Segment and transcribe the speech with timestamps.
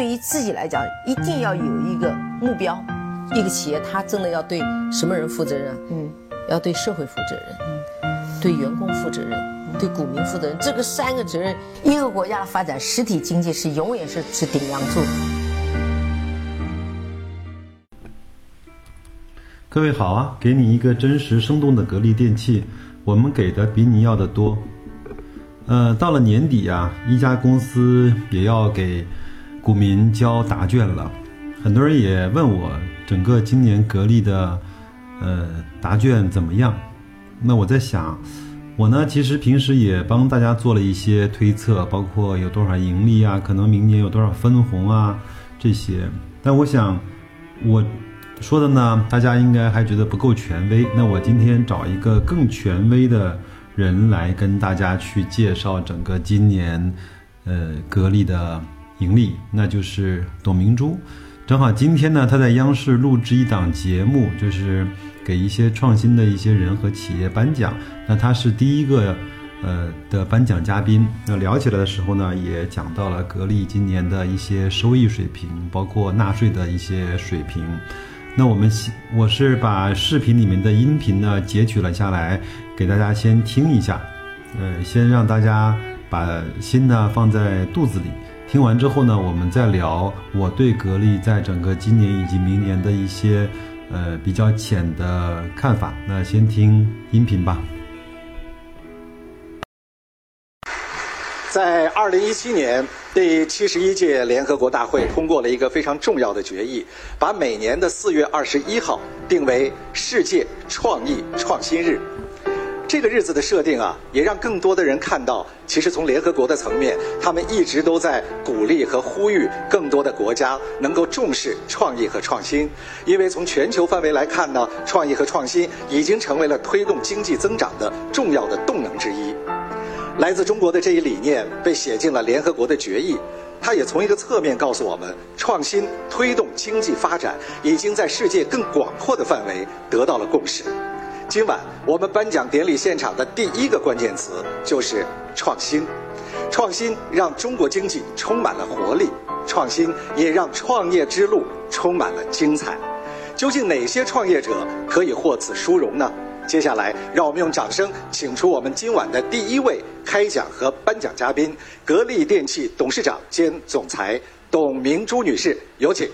[0.00, 2.10] 对于自己来讲，一定要有一个
[2.40, 2.82] 目标。
[3.34, 4.58] 一个企业，它真的要对
[4.90, 5.76] 什么人负责任？
[5.90, 6.10] 嗯，
[6.48, 7.44] 要对社会负责任，
[8.04, 9.38] 嗯，对员工负责任，
[9.78, 10.56] 对股民负责任。
[10.58, 15.00] 这个三个责任，一个国家的发展，实体经济是永远是是顶梁柱。
[19.68, 22.64] 各位好啊，给你一个真实生动的格力电器，
[23.04, 24.56] 我们给的比你要的多。
[25.66, 29.06] 呃，到了年底啊，一家公司也要给
[29.70, 31.08] 股民交答卷了，
[31.62, 32.72] 很多人也问我。
[33.06, 34.60] 整个今年格力的，
[35.22, 35.46] 呃，
[35.80, 36.74] 答卷怎么样？
[37.40, 38.18] 那我在想，
[38.76, 45.16] 我呢其实平时也帮大家做了一些推测，包括有多少盈利啊，可能明年有多少分红啊
[45.56, 46.00] 这些。
[46.42, 46.98] 但我想
[47.64, 47.80] 我
[48.40, 50.84] 说的呢，大家应该还觉得不够权威。
[50.96, 53.38] 那我今天找一个更权威的
[53.76, 56.92] 人来跟大家去介绍整个今年，
[57.44, 58.60] 呃，格力的
[59.00, 60.98] 盈利，那就是董明珠。
[61.46, 64.86] 正好今天呢，他在央视录制一档节目，就是
[65.24, 67.74] 给一些创新的一些人和企业颁奖。
[68.06, 69.16] 那他是第一个，
[69.64, 71.04] 呃的颁奖嘉宾。
[71.26, 77.64] 那聊起来的时候呢，也讲到了格力今年的一些收益水平，包括纳税的一些水平。
[78.36, 78.70] 那我们
[79.12, 82.40] 我是把视频里面的音频呢截取了下来，
[82.76, 84.00] 给大家先听一下。
[84.60, 85.76] 呃，先让大家
[86.08, 88.04] 把心呢放在肚子里。
[88.50, 93.48] 听完之后呢，我们再聊我对格力在整个今年以及明年的一些
[93.92, 95.94] 呃比较浅的看法。
[96.04, 97.62] 那先听音频吧。
[101.52, 102.84] 在二零一七年
[103.14, 106.84] 第七十一届联合国大会通过了一个非常重要的决议，
[107.20, 112.00] 把每年的四月二十一号定为世界创意创新日。
[112.90, 122.68] 这个日子的设定啊，也让更多的人看到，其实从联合国的层面，他们一直都在鼓励和呼吁更多的国家能够重视创意和创新。
[123.04, 129.32] 因为从全球范围来看呢，创意和创新已经成为了推动经济增长的重要的动能之一。
[130.18, 133.16] 来自中国的这一理念被写进了联合国的决议，
[133.60, 140.64] 它也从一个侧面告诉我们，创新推动经济发展已经在世界更广阔的范围得到了共识。
[141.30, 145.86] 今晚我们颁奖典礼现场的第一个关键词就是创新，
[146.50, 149.08] 创新让中国经济充满了活力，
[149.46, 152.76] 创新也让创业之路充满了精彩。
[153.36, 156.12] 究竟哪些创业者可以获此殊荣呢？
[156.48, 164.20] 接下来，让我们用掌声请出我们今晚的第一位开讲和颁奖嘉宾——格力电器董事长兼总裁
[164.50, 166.10] 董明珠女士，有请。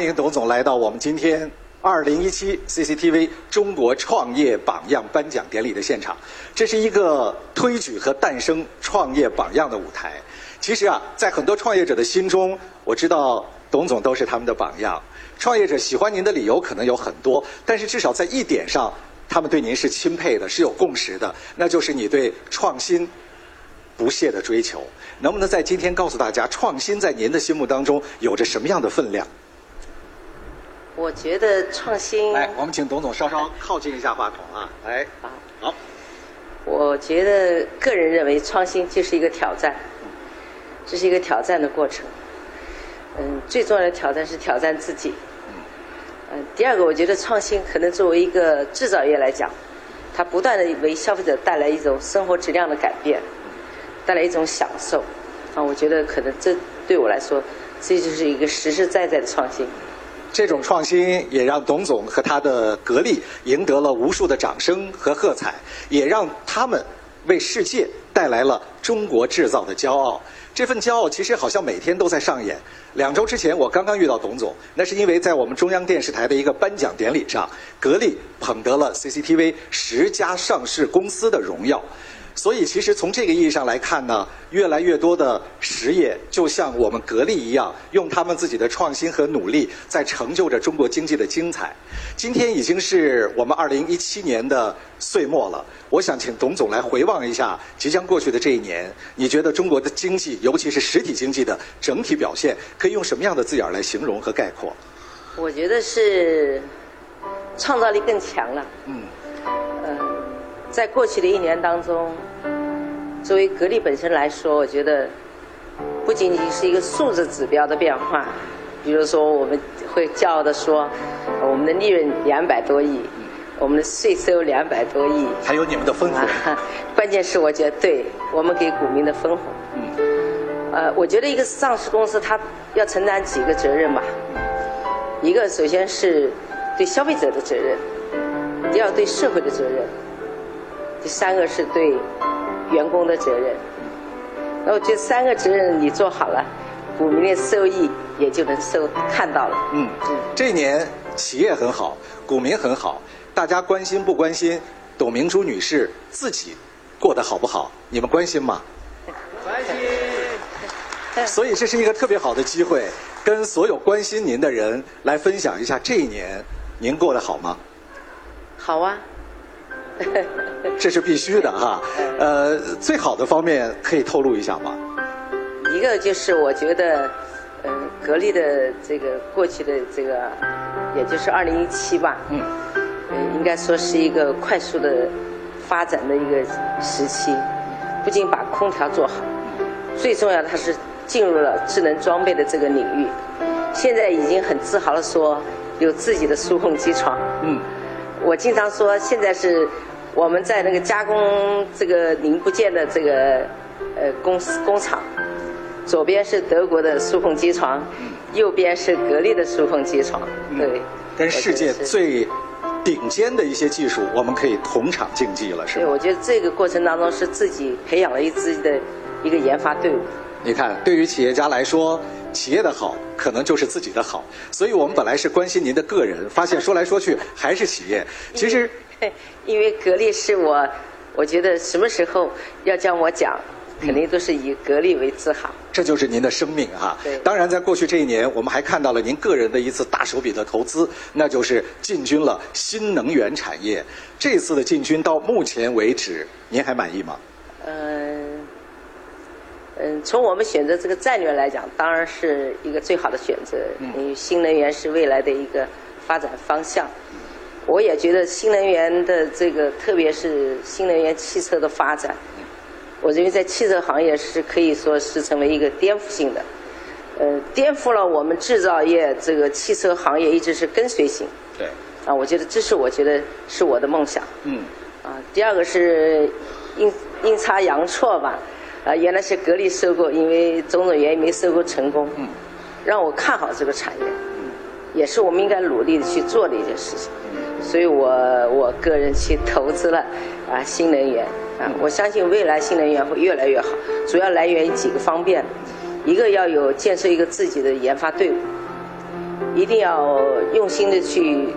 [0.00, 1.50] 欢迎董总来到我们今天
[1.82, 6.16] 二零一七 CCTV 中国创业榜样颁奖典礼的现场。
[6.54, 10.14] 这是一个推举和诞生创业榜样的舞台。
[10.58, 14.98] 其实啊，在很多创业者的心中，我知道董总都是他们的榜样。
[15.38, 18.90] 创业者喜欢您的理由可能有很多，但是至少在一点上，
[19.28, 23.06] 他们对您是钦佩的，是有共识的，那就是你对创新
[23.98, 24.82] 不懈的追求。
[25.18, 29.26] 能不能在今天告诉大家，创新在您的心目当中有着什么样的分量？
[31.00, 32.30] 我觉得创新。
[32.34, 34.68] 来，我们请董总稍稍靠近一下话筒啊。
[34.86, 35.06] 来，
[35.58, 35.72] 好。
[36.66, 39.74] 我觉得个人认为，创新就是一个挑战，
[40.84, 42.04] 这是一个挑战的过程。
[43.18, 45.14] 嗯，最重要的挑战是挑战自己。
[46.34, 46.44] 嗯。
[46.54, 49.50] 第二个，我觉得创新可能作为一个制造业来讲，
[50.14, 53.22] 它不断的为消费者带来一种生活质量的改变，
[54.04, 55.02] 带来一种享受。
[55.54, 56.54] 啊，我觉得可能这
[56.86, 57.42] 对我来说，
[57.80, 59.66] 这就是一个实实在在的创新。
[60.32, 65.54] 这种创新也让董总和他的格力赢得了无数的掌声和喝彩，
[65.88, 66.84] 也让他们
[67.26, 70.20] 为世界带来了中国制造的骄傲。
[70.54, 72.58] 这份骄傲其实好像每天都在上演。
[72.94, 77.48] 两周之前，我刚刚遇到董总，那是因为在我们中央电视台的一个颁奖典礼上，
[77.78, 81.82] 格力捧得了 CCTV 十家上市公司的荣耀。
[82.42, 91.76] 所以，其实从这个意义上来看呢，越来越多的实业就像我们格力一样，用他们自己的创新和努力，在成就着中国经济的精彩。
[92.16, 104.74] 今天已经是我们二零一七年的岁末了，我想请董总来回望一下即将过去的这一年，你觉得中国的经济，尤其是实体经济的整体表现，可以用什么样的字眼来形容和概括？
[105.36, 106.62] 我觉得是
[107.58, 108.66] 创造力更强了。
[108.86, 109.02] 嗯。
[110.70, 112.12] 在过去的一年当中，
[113.24, 115.08] 作为格力本身来说，我觉得
[116.06, 118.26] 不仅仅是一个数字指标的变化，
[118.84, 119.58] 比如说我们
[119.92, 120.88] 会骄傲的说，
[121.42, 123.00] 我们的利润两百多亿，
[123.58, 126.20] 我们的税收两百多亿，还有你们的分红，
[126.94, 129.44] 关键是我觉得对我们给股民的分红。
[130.72, 132.38] 呃，我觉得一个上市公司它
[132.74, 134.00] 要承担几个责任吧，
[135.20, 136.30] 一个首先是
[136.78, 137.76] 对消费者的责任，
[138.72, 139.84] 第二对社会的责任，
[141.02, 141.96] 第三个是对
[142.70, 143.56] 员工的责任。
[144.64, 146.44] 那我这三个责任你做好了，
[146.98, 149.56] 股民的收益也就能收看到了。
[149.72, 149.88] 嗯，
[150.34, 150.86] 这一年
[151.16, 153.00] 企业很好，股民很好，
[153.34, 154.60] 大家关心不关心
[154.98, 156.56] 董明珠女士自己
[156.98, 157.72] 过得好不好？
[157.88, 158.60] 你们关心吗？
[159.42, 161.26] 关心。
[161.26, 162.84] 所以这是一个特别好的机会，
[163.24, 166.42] 跟所有关心您的人来分享一下这一年
[166.78, 167.56] 您过得好吗？
[168.58, 168.98] 好啊。
[170.78, 171.80] 这是必须的哈。
[172.18, 174.74] 呃，最好的方面可以透露一下吗？
[175.74, 177.10] 一个就是我觉得，
[177.62, 177.70] 呃，
[178.04, 180.20] 格力的这个过去的这个，
[180.96, 182.16] 也就是二零一七吧。
[182.30, 182.40] 嗯。
[183.10, 185.08] 呃，应该说是一个快速的
[185.66, 186.44] 发展的一个
[186.80, 187.34] 时期，
[188.04, 189.14] 不仅把空调做好，
[189.96, 190.74] 最重要的它是。
[191.06, 193.04] 进入了智能装备的这个领域，
[193.74, 195.42] 现在已经很自豪的说
[195.80, 197.18] 有自己的数控机床。
[197.42, 197.58] 嗯，
[198.22, 199.68] 我经常说现在是
[200.20, 203.38] 我们在那个加工这个零部件的这个
[203.96, 205.02] 呃公司工厂，
[205.86, 207.82] 左边是德国的数控机床，
[208.34, 210.20] 右边是格力的数控机床。
[210.58, 210.82] 对，
[211.16, 212.28] 跟世界最
[212.84, 215.86] 顶尖的一些技术，我们可以同场竞技了，是吧？
[215.86, 218.78] 对，我觉得这个过程当中是自己培养了一支的
[219.24, 220.00] 一个研发队伍。
[220.44, 221.98] 你看，对于企业家来说，
[222.30, 224.22] 企业的好可能就是自己的好。
[224.50, 228.06] 所以我们本来是关心您的个人，发现说来说去还是企业。
[228.34, 228.68] 其实，
[229.46, 230.68] 因为格力是我，
[231.14, 232.30] 我觉得什么时候
[232.64, 233.38] 要叫我讲，
[233.80, 235.50] 肯定都是以格力为自豪。
[235.72, 236.96] 这就是您的生命哈。
[237.02, 243.84] 对当然，在过去这一年，我们还看到了您个人的一次大手笔的投资，那就是进军了新能源产业。
[244.18, 247.16] 这次的进军到目前为止，您还满意吗？
[247.66, 248.40] 嗯。
[249.82, 253.56] 嗯，从我们选择这个战略来讲，当然是一个最好的选择。
[253.96, 255.66] 因为新能源是未来的一个
[256.06, 256.86] 发展方向。
[257.70, 262.12] 我也觉得新能源的这个，特别是新能源汽车的发展，
[263.00, 266.42] 我认为在汽车行业是可以说是成为一个颠覆性的。
[267.20, 271.28] 呃，颠覆了我们制造业这个汽车行业一直是跟随型。
[271.56, 271.68] 对。
[272.04, 274.24] 啊，我觉得这是我觉得是我的梦想。
[274.42, 274.64] 嗯。
[275.04, 276.28] 啊，第二个是
[276.76, 278.36] 阴阴差阳错吧。
[278.84, 282.26] 啊，原来是格力收购，因为种种原因没收购成功，嗯
[282.84, 284.06] 让我看好这个产业，
[284.94, 287.12] 也是我们应该努力的去做的一件事情。
[287.60, 288.08] 所以我
[288.50, 289.98] 我个人去投资了
[290.50, 291.24] 啊新能源
[291.60, 293.68] 啊，我相信未来新能源会越来越好，
[294.08, 295.44] 主要来源于几个方面，
[296.04, 298.34] 一个要有建设一个自己的研发队伍，
[299.54, 300.20] 一定要
[300.54, 301.48] 用心的去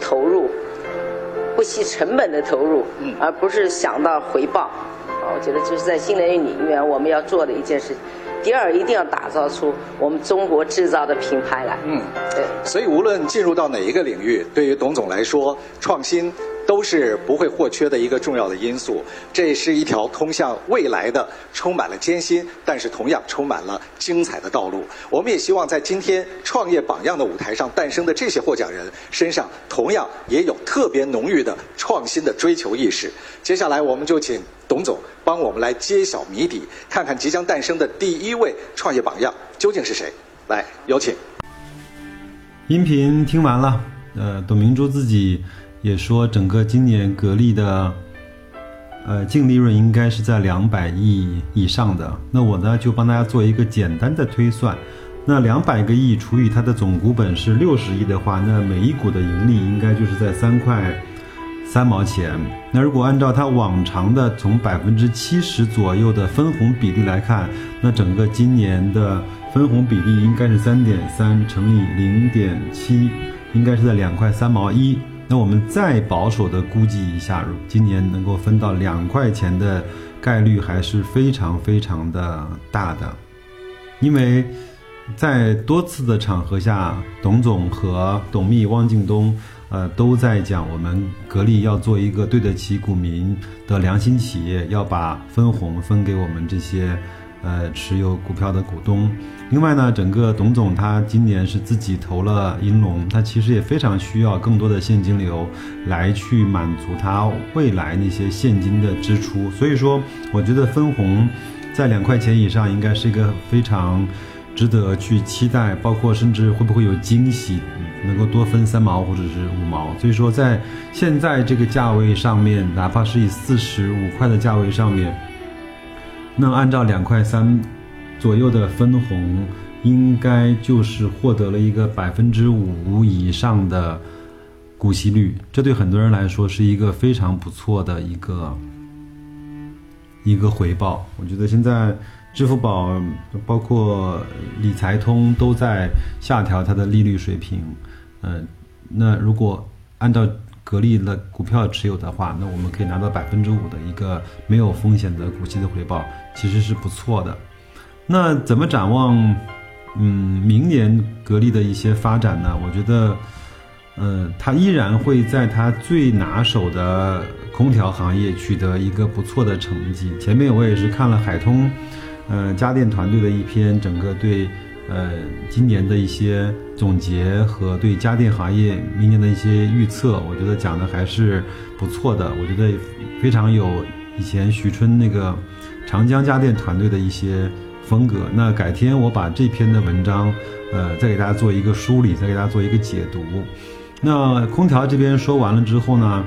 [0.00, 0.50] 投入，
[1.54, 2.84] 不惜成本的投入，
[3.20, 4.70] 而不是想到回报。
[5.06, 7.96] 我觉得这是在新能源领域我们要做的一件事情。
[8.42, 11.78] 第二，一定要打造出我们中国制造的品牌来。
[11.84, 12.00] 嗯，
[12.30, 12.44] 对。
[12.64, 16.32] 所以，无论进入到哪一个领域，对于董总来说，创新。
[16.66, 19.02] 都是不会或缺的一个重要的因素。
[19.32, 24.84] 这是一条通向未来的、充满了艰辛，但是同样充满了精彩的道路。
[25.10, 33.10] 我们也希望在今天创业榜样的舞台上诞生的这些获奖人身上，同样也有特别浓郁的创新的追求意识。
[33.42, 40.12] 接下来，我们就请董总帮我们来揭晓谜底，看看即将诞生的第一位创业榜样究竟是谁。
[40.48, 41.14] 来，有请。
[42.68, 43.80] 音频听完了，
[44.16, 45.42] 呃，董明珠自己。
[45.82, 47.92] 也说整个今年格力的，
[49.04, 52.16] 呃净利润应该是在两百亿以上的。
[52.30, 54.76] 那我呢就帮大家做一个简单的推算，
[55.26, 60.94] 那两百个亿除以它的总股本是六十亿的话，那每一股的盈利应该就是在三块
[61.66, 62.38] 三毛钱。
[62.70, 69.20] 那如果按照它往常的从百分之七十左右的分红比例来看，那整个今年的
[69.52, 73.10] 分红比例应该是三点三乘以零点七，
[73.52, 74.96] 应该是在两块三毛一。
[75.32, 79.82] 那我们再保守的估计一下，今年能够分到两块钱的
[80.20, 83.16] 概率还是非常非常的大的，
[84.00, 84.44] 因为
[85.16, 89.34] 在多次的场合下，董总和董秘汪敬东，
[89.70, 93.34] 呃，都在讲我们格力要做一个对得起股民
[93.66, 96.94] 的良心企业，要把分红分给我们这些
[97.42, 99.10] 呃持有股票的股东。
[99.50, 105.46] 另外呢，整个董总他今年是自己投了银龙，他其实也非常需要更多的现金流
[105.86, 109.50] 来去满足他未来那些现金的支出。
[109.50, 111.28] 所以说，我觉得分红
[111.74, 114.06] 在两块钱以上应该是一个非常
[114.54, 117.60] 值得去期待，包括甚至会不会有惊喜，
[118.06, 119.94] 能够多分三毛或者是五毛。
[119.98, 120.58] 所以说，在
[120.92, 125.14] 现在这个价位上面，哪怕是以四十五块的价位上面，
[126.36, 127.60] 那按照两块三。
[128.18, 129.44] 左右的分红，
[129.82, 134.00] 应该就是获得了一个百分之五以上的
[134.78, 138.56] 股息率，这对很多人来说是一个非常不错的一个
[140.22, 141.04] 一个回报。
[141.16, 141.92] 我觉得现在
[142.32, 143.02] 支付宝
[143.44, 144.24] 包括
[144.60, 147.58] 理财通都在下调它的利率水平，
[148.20, 148.46] 嗯，
[148.88, 150.24] 那如果按照
[150.64, 156.04] 格力的股票持有的话，那我们可以拿到百分之五的一个没有风险的股息的回报，
[156.34, 157.36] 其实是不错的。
[158.06, 159.16] 那怎么展望，
[159.96, 162.56] 嗯，明年格力的一些发展呢？
[162.64, 163.16] 我觉得，
[163.96, 170.12] 呃，它依然会在它最拿手的空调行业取得一个不错的成绩。
[170.18, 171.70] 前面我也是看了海通，
[172.28, 174.48] 呃，家电团队的一篇整个对，
[174.92, 175.10] 呃，
[175.48, 181.42] 今年的一些总结和对家电行业明年的一些预测，我觉得讲的还是
[181.78, 182.30] 不错的。
[182.40, 182.76] 我觉得
[183.22, 183.84] 非常有
[184.18, 185.36] 以前徐春那个
[185.86, 187.50] 长江家电团队的一些。
[187.84, 188.20] 风格。
[188.32, 190.32] 那改天我把这篇的文章，
[190.72, 193.20] 呃，再给大家做一个梳理，再给大家做一个解读。
[194.00, 196.24] 那空调这边说完了之后呢，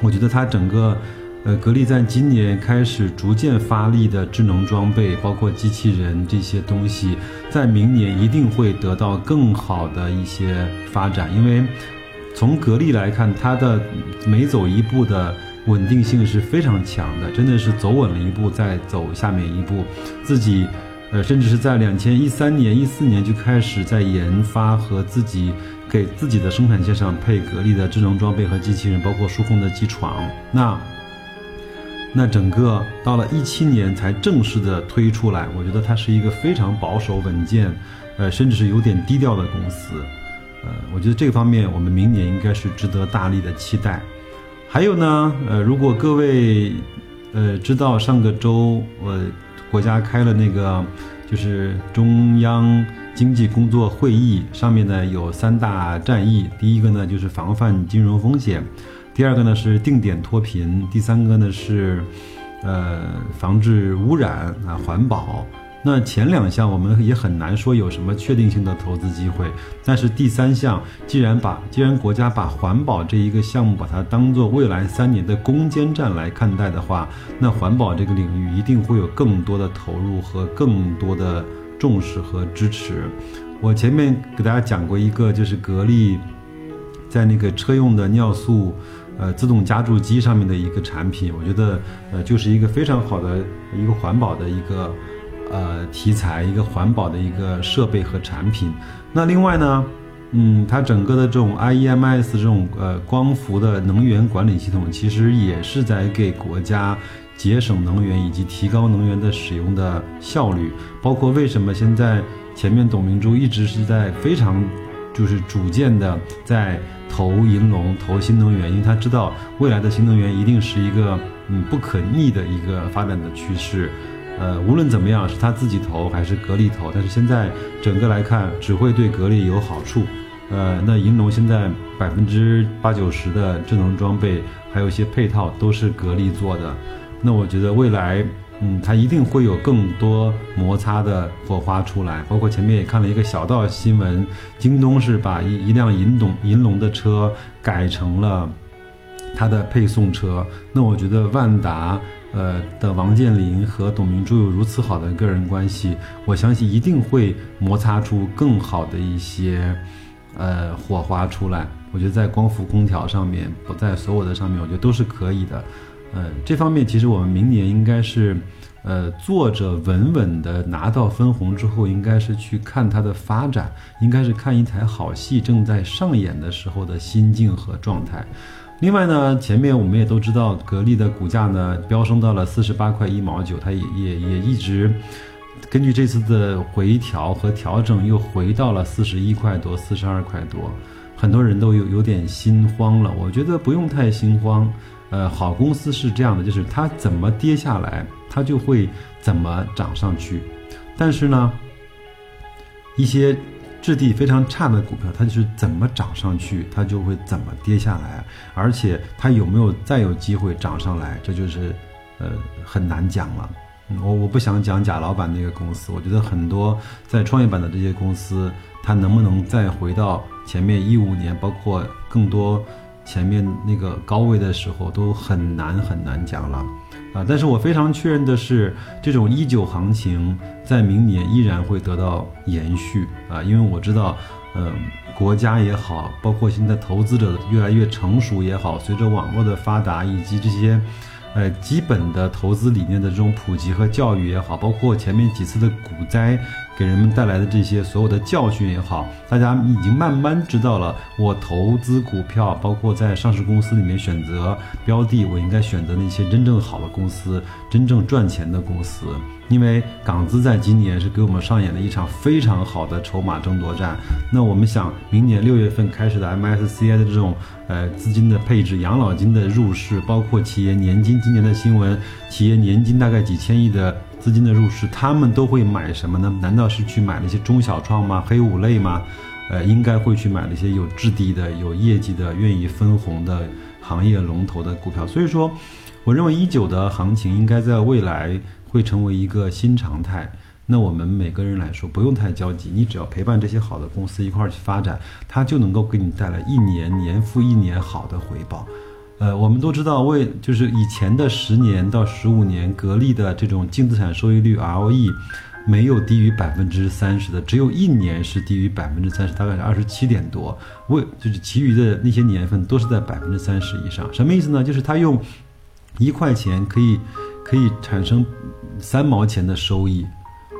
[0.00, 0.96] 我觉得它整个，
[1.44, 7.16] 呃，格力在今年开始逐渐发力的智能装备，包括机器人这些东西，
[7.50, 11.34] 在明年一定会得到更好的一些发展。
[11.36, 11.62] 因为
[12.34, 13.80] 从格力来看，它的
[14.26, 15.34] 每走一步的。
[15.66, 19.82] 稳定性是非常强的，真的是走稳了一步再走下面一步，
[20.22, 20.66] 自己，
[21.10, 25.54] 呃，甚至是在两千一三年、一四年就开始在研发和自己
[25.88, 30.28] 给自己的生产线上配格力的智能装备和机器人，包括数控的机床。
[30.52, 30.78] 那，
[32.16, 37.74] 那整个到了一七年才正式的推出来，我觉得它是一个非常保守稳健，
[38.16, 39.96] 呃，甚至是有点低调的公司，
[40.62, 44.00] 呃，我觉得这个方面我们明年应该是值得大力的期待。
[44.68, 46.72] 还有呢，呃，如果各位，
[47.32, 49.20] 呃，知道上个周我
[49.70, 50.84] 国家开了那个，
[51.28, 58.64] 就是中央经济工作会议，上面呢有三大战役，第一个呢就是防范金融风险，
[59.14, 62.02] 第二个呢是定点脱贫，第三个呢是，
[62.64, 63.04] 呃，
[63.38, 65.46] 防治污染啊，环保。
[65.86, 69.46] 那前两项我们也很难说有什么确定性的投资机会，
[69.84, 81.44] 但是第三项既然把既然国家把环保这一个项目把它当做未来三年的攻坚战来看待的话，那环保这个领域一定会有更多的投入和更多的
[81.78, 83.04] 重视和支持。
[83.60, 86.18] 我前面给大家讲过一个，就是格力
[87.10, 88.74] 在那个车用的尿素
[89.18, 91.80] 呃自动加注机上面的一个产品，我觉得
[92.12, 93.38] 呃就是一个非常好的
[93.76, 94.94] 一个环保的一个。
[95.52, 98.72] 呃，题材一个环保的一个设备和产品。
[99.12, 99.84] 那另外呢，
[100.32, 106.96] 嗯，它整个的这种 IEMS 这种呃光伏的能源管理系统，其实也是在给国家
[107.36, 110.72] 节省能源以及提高能源的使用的效率。
[111.02, 112.22] 包括为什么现在
[112.54, 114.64] 前面董明珠一直是在非常
[115.14, 116.78] 就是逐渐的在
[117.08, 121.18] 投银龙、投新能源，因为他知道未来的新能源一定是一个
[121.48, 123.90] 嗯不可逆的一个发展的趋势。
[124.36, 127.48] 呃，无论怎么样，是他自己投还是格力投，但是现在
[127.80, 130.02] 整个来看，只会对格力有好处。
[130.50, 134.42] 呃，那银龙现在百分之八九十的智能装备，
[134.72, 136.74] 还有一些配套都是格力做的。
[137.22, 138.24] 那我觉得未来，
[138.64, 142.22] 嗯，它一定会有更多摩擦的火花出来。
[142.28, 144.26] 包括前面也看了一个小道新闻，
[144.58, 147.30] 京东是把一一辆银董银龙的车
[147.60, 148.48] 改成了
[149.36, 150.46] 它的配送车。
[150.72, 152.00] 那我觉得万达。
[152.36, 159.72] 呃的王健林和董明珠有如此好的个人关系，我相信一定会摩擦出更好的一些，
[160.36, 161.64] 呃火花出来。
[161.92, 165.62] 我觉得在光伏空调上面，不在所有的上面，我觉得都是可以的。
[166.14, 168.36] 呃，这方面其实我们明年应该是，
[168.84, 178.24] 呃坐着稳稳的拿到分红之后，应该是去看它的发展，应该是看一台好戏正在上演的时候的心境和状态。
[178.80, 184.92] 另外呢，前面我们也都知道，格力的股价呢飙升到了四十八块一毛九，它也也也一直
[185.70, 190.70] 根据这次的回调和调整，又回到了四十一块多、四十二块多，
[191.16, 193.12] 很多人都有有点心慌了。
[193.18, 194.70] 我觉得不用太心慌，
[195.14, 198.04] 呃，好公司是这样的，就是它怎么跌下来。
[198.28, 198.88] 它就会
[199.20, 200.42] 怎么涨上去。
[200.96, 201.52] 但是呢，
[202.96, 203.36] 一些
[203.80, 211.72] 质地非常差的股票，它就是怎么涨上去，它就会怎么跌下来，而且它有没有再有机会涨上来，这就是
[212.18, 212.32] 呃
[212.64, 213.48] 很难讲了。
[214.02, 218.50] 我我不想讲贾老板那个公司，我觉得很多在创业板的这些公司，
[218.82, 222.60] 它能不能再回到前面一五年，包括更多
[223.04, 226.58] 前面那个高位的时候，都很难很难讲了。
[227.14, 234.16] 啊，但是我非常确认的是，这种一九行情在明年依然会得到延续啊，因为我知道，
[234.56, 234.72] 嗯，
[235.16, 240.80] 国家也好，包括现在投资者越来越成熟也好，随着网络的发达以及这些。
[241.36, 246.38] 呃，基本的投资理念的这种普及和教育也好，包括前面几次的股灾
[246.76, 259.06] 给人们带来的这些所有的教训也好，大家已经慢慢知道了，我投资股票，包括在上市公司里面选择标的，我应该选择那些真正好的公司，真正赚钱的公司。
[259.50, 263.94] 因为港资在今年是给我们上演了一场非常好的筹码争夺战。
[264.32, 267.34] 那我们想，明年六月份开始的 MSCI 的这种
[267.68, 271.96] 呃资金的配置、养老金的入市，包括企业年金今年的新闻，
[272.30, 276.34] 企业年金大概几千亿的资金的入市，他们都会买什么呢？
[276.40, 278.24] 难道是去买那些中小创吗？
[278.26, 279.02] 黑五类吗？
[279.50, 283.46] 呃，应该会去买那些有质地的、有业绩的、愿意分红的
[283.82, 285.06] 行业龙头的股票。
[285.06, 285.50] 所以说，
[286.04, 288.40] 我认为一九的行情应该在未来。
[288.74, 290.28] 会成为一个新常态。
[290.66, 298.66] 那我们每个人来说，不用太焦急，你只要陪伴这些好的公司一块儿去发展，它就能够给你带来一年年复一年好的回报。
[299.18, 305.12] 呃，我们都知道，为就是以前的十年到十五年格力的这种净资产收益率 ROE，
[305.66, 310.56] 没有低于百分之三十的，只有一年是低于百分之三十，大概是二十七点多。
[310.88, 314.08] 为就是其余的那些年份都是在百分之三十以上。
[314.12, 314.62] 什么意思呢？
[314.62, 315.20] 就是他用
[315.98, 316.98] 一块钱可以
[317.44, 318.24] 可以产生。
[318.80, 320.04] 三毛钱的收益，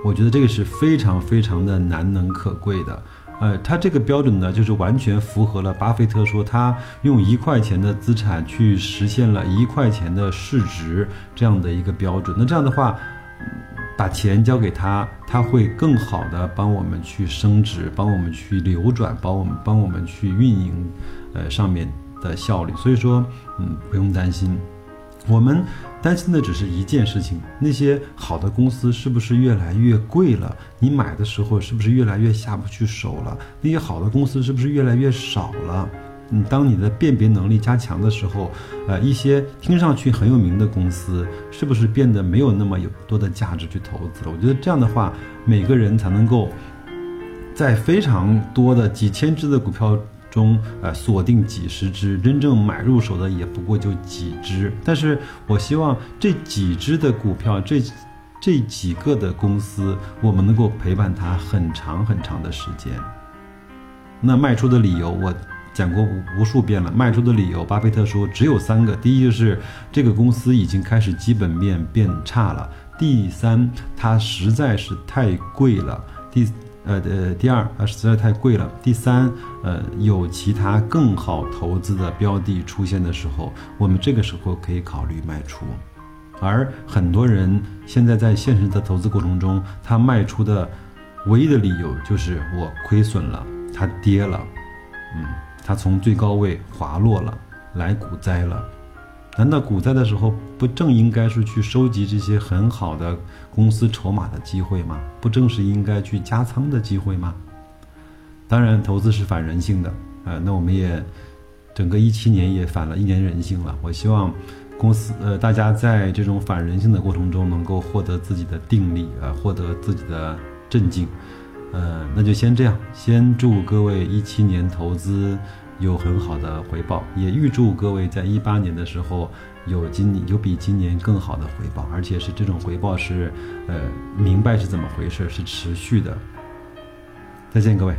[0.04, 3.02] 我觉得这个是非常非常的难能可贵的。
[3.40, 12.34] 呃，它这个标准呢，就是完全符合了巴菲特说他用一块钱的资产去实现了一块钱的市值这样的一个标准。
[12.38, 12.96] 那这样的话，
[13.98, 20.90] 把钱交给他，他会更好的帮我们去升值，帮我们去流转，帮我们帮我们去运营，
[21.34, 21.92] 呃，上面
[22.22, 22.72] 的效率。
[22.76, 23.24] 所以说，
[23.58, 24.58] 嗯，不用担心，
[25.26, 25.62] 我们。
[26.04, 30.54] 担心的只是一件事情：那些好的公司是不是越来越贵了？
[30.78, 33.38] 你买的时候是不是越来越下不去手了？
[33.62, 35.88] 那些好的公司是不是越来越少了？
[36.28, 38.50] 嗯，当你的辨别能力加强的时候，
[38.86, 44.30] 呃，一些听上去很有名的公司是不是变得没有那么有多的价值去投资了？
[44.30, 45.10] 我觉得这样的话，
[45.46, 46.50] 每个人才能够
[47.54, 49.98] 在非常多的几千只的股票。
[50.34, 54.72] 中呃锁定几十只，真正买入手的也不过就几只。
[54.84, 55.16] 但是
[55.46, 57.80] 我希望这几只的股票，这
[58.40, 62.92] 这几个的公司，我们能够陪伴它很长很长的时间。
[64.20, 65.32] 那卖出的理由我
[65.72, 69.60] 讲过无无数遍了，卖出的理由，巴菲特说只有三个：第一就是
[69.92, 72.68] 这个公司已经开始基本面变差了；
[72.98, 76.48] 第三，它实在是太贵了；第。
[76.84, 78.70] 呃呃，第二，呃，实在太贵了。
[78.82, 85.64] 第三，呃，有其他更好投资的标的出现的时候，我们这个时候可以考虑卖出。
[86.40, 90.68] 而很多人现在在现实的投资过程中，他卖出的
[91.26, 94.38] 唯一的理由就是我亏损了，它跌了，
[95.16, 95.24] 嗯，
[95.64, 97.32] 它从最高位滑落了，
[97.74, 98.62] 来股灾了。
[99.38, 103.18] 难道股灾的时候不正应该是去收集这些很好的
[103.54, 105.00] 公司筹码的机会吗？
[105.20, 107.34] 不正是应该去加仓的机会吗？
[108.46, 109.92] 当然，投资是反人性的，
[110.24, 111.02] 呃，那我们也
[111.74, 113.76] 整个一七年也反了一年人性了。
[113.82, 114.32] 我希望
[114.78, 120.38] 公司呃大家在这种反人性的过程中能够获得自己的定力，呃，获得自己的
[120.70, 121.08] 镇静，
[121.72, 125.36] 呃，那就先这样，先祝各位一七年投资。
[125.80, 129.28] 有很好的回报，也预祝各位在一八年的时候
[129.66, 133.32] 有今年有比今年更好的回报，而且是这种回报是，
[133.66, 133.80] 呃，
[134.16, 136.16] 明白是怎么回事，是持续的。
[137.50, 137.94] 再见，各位。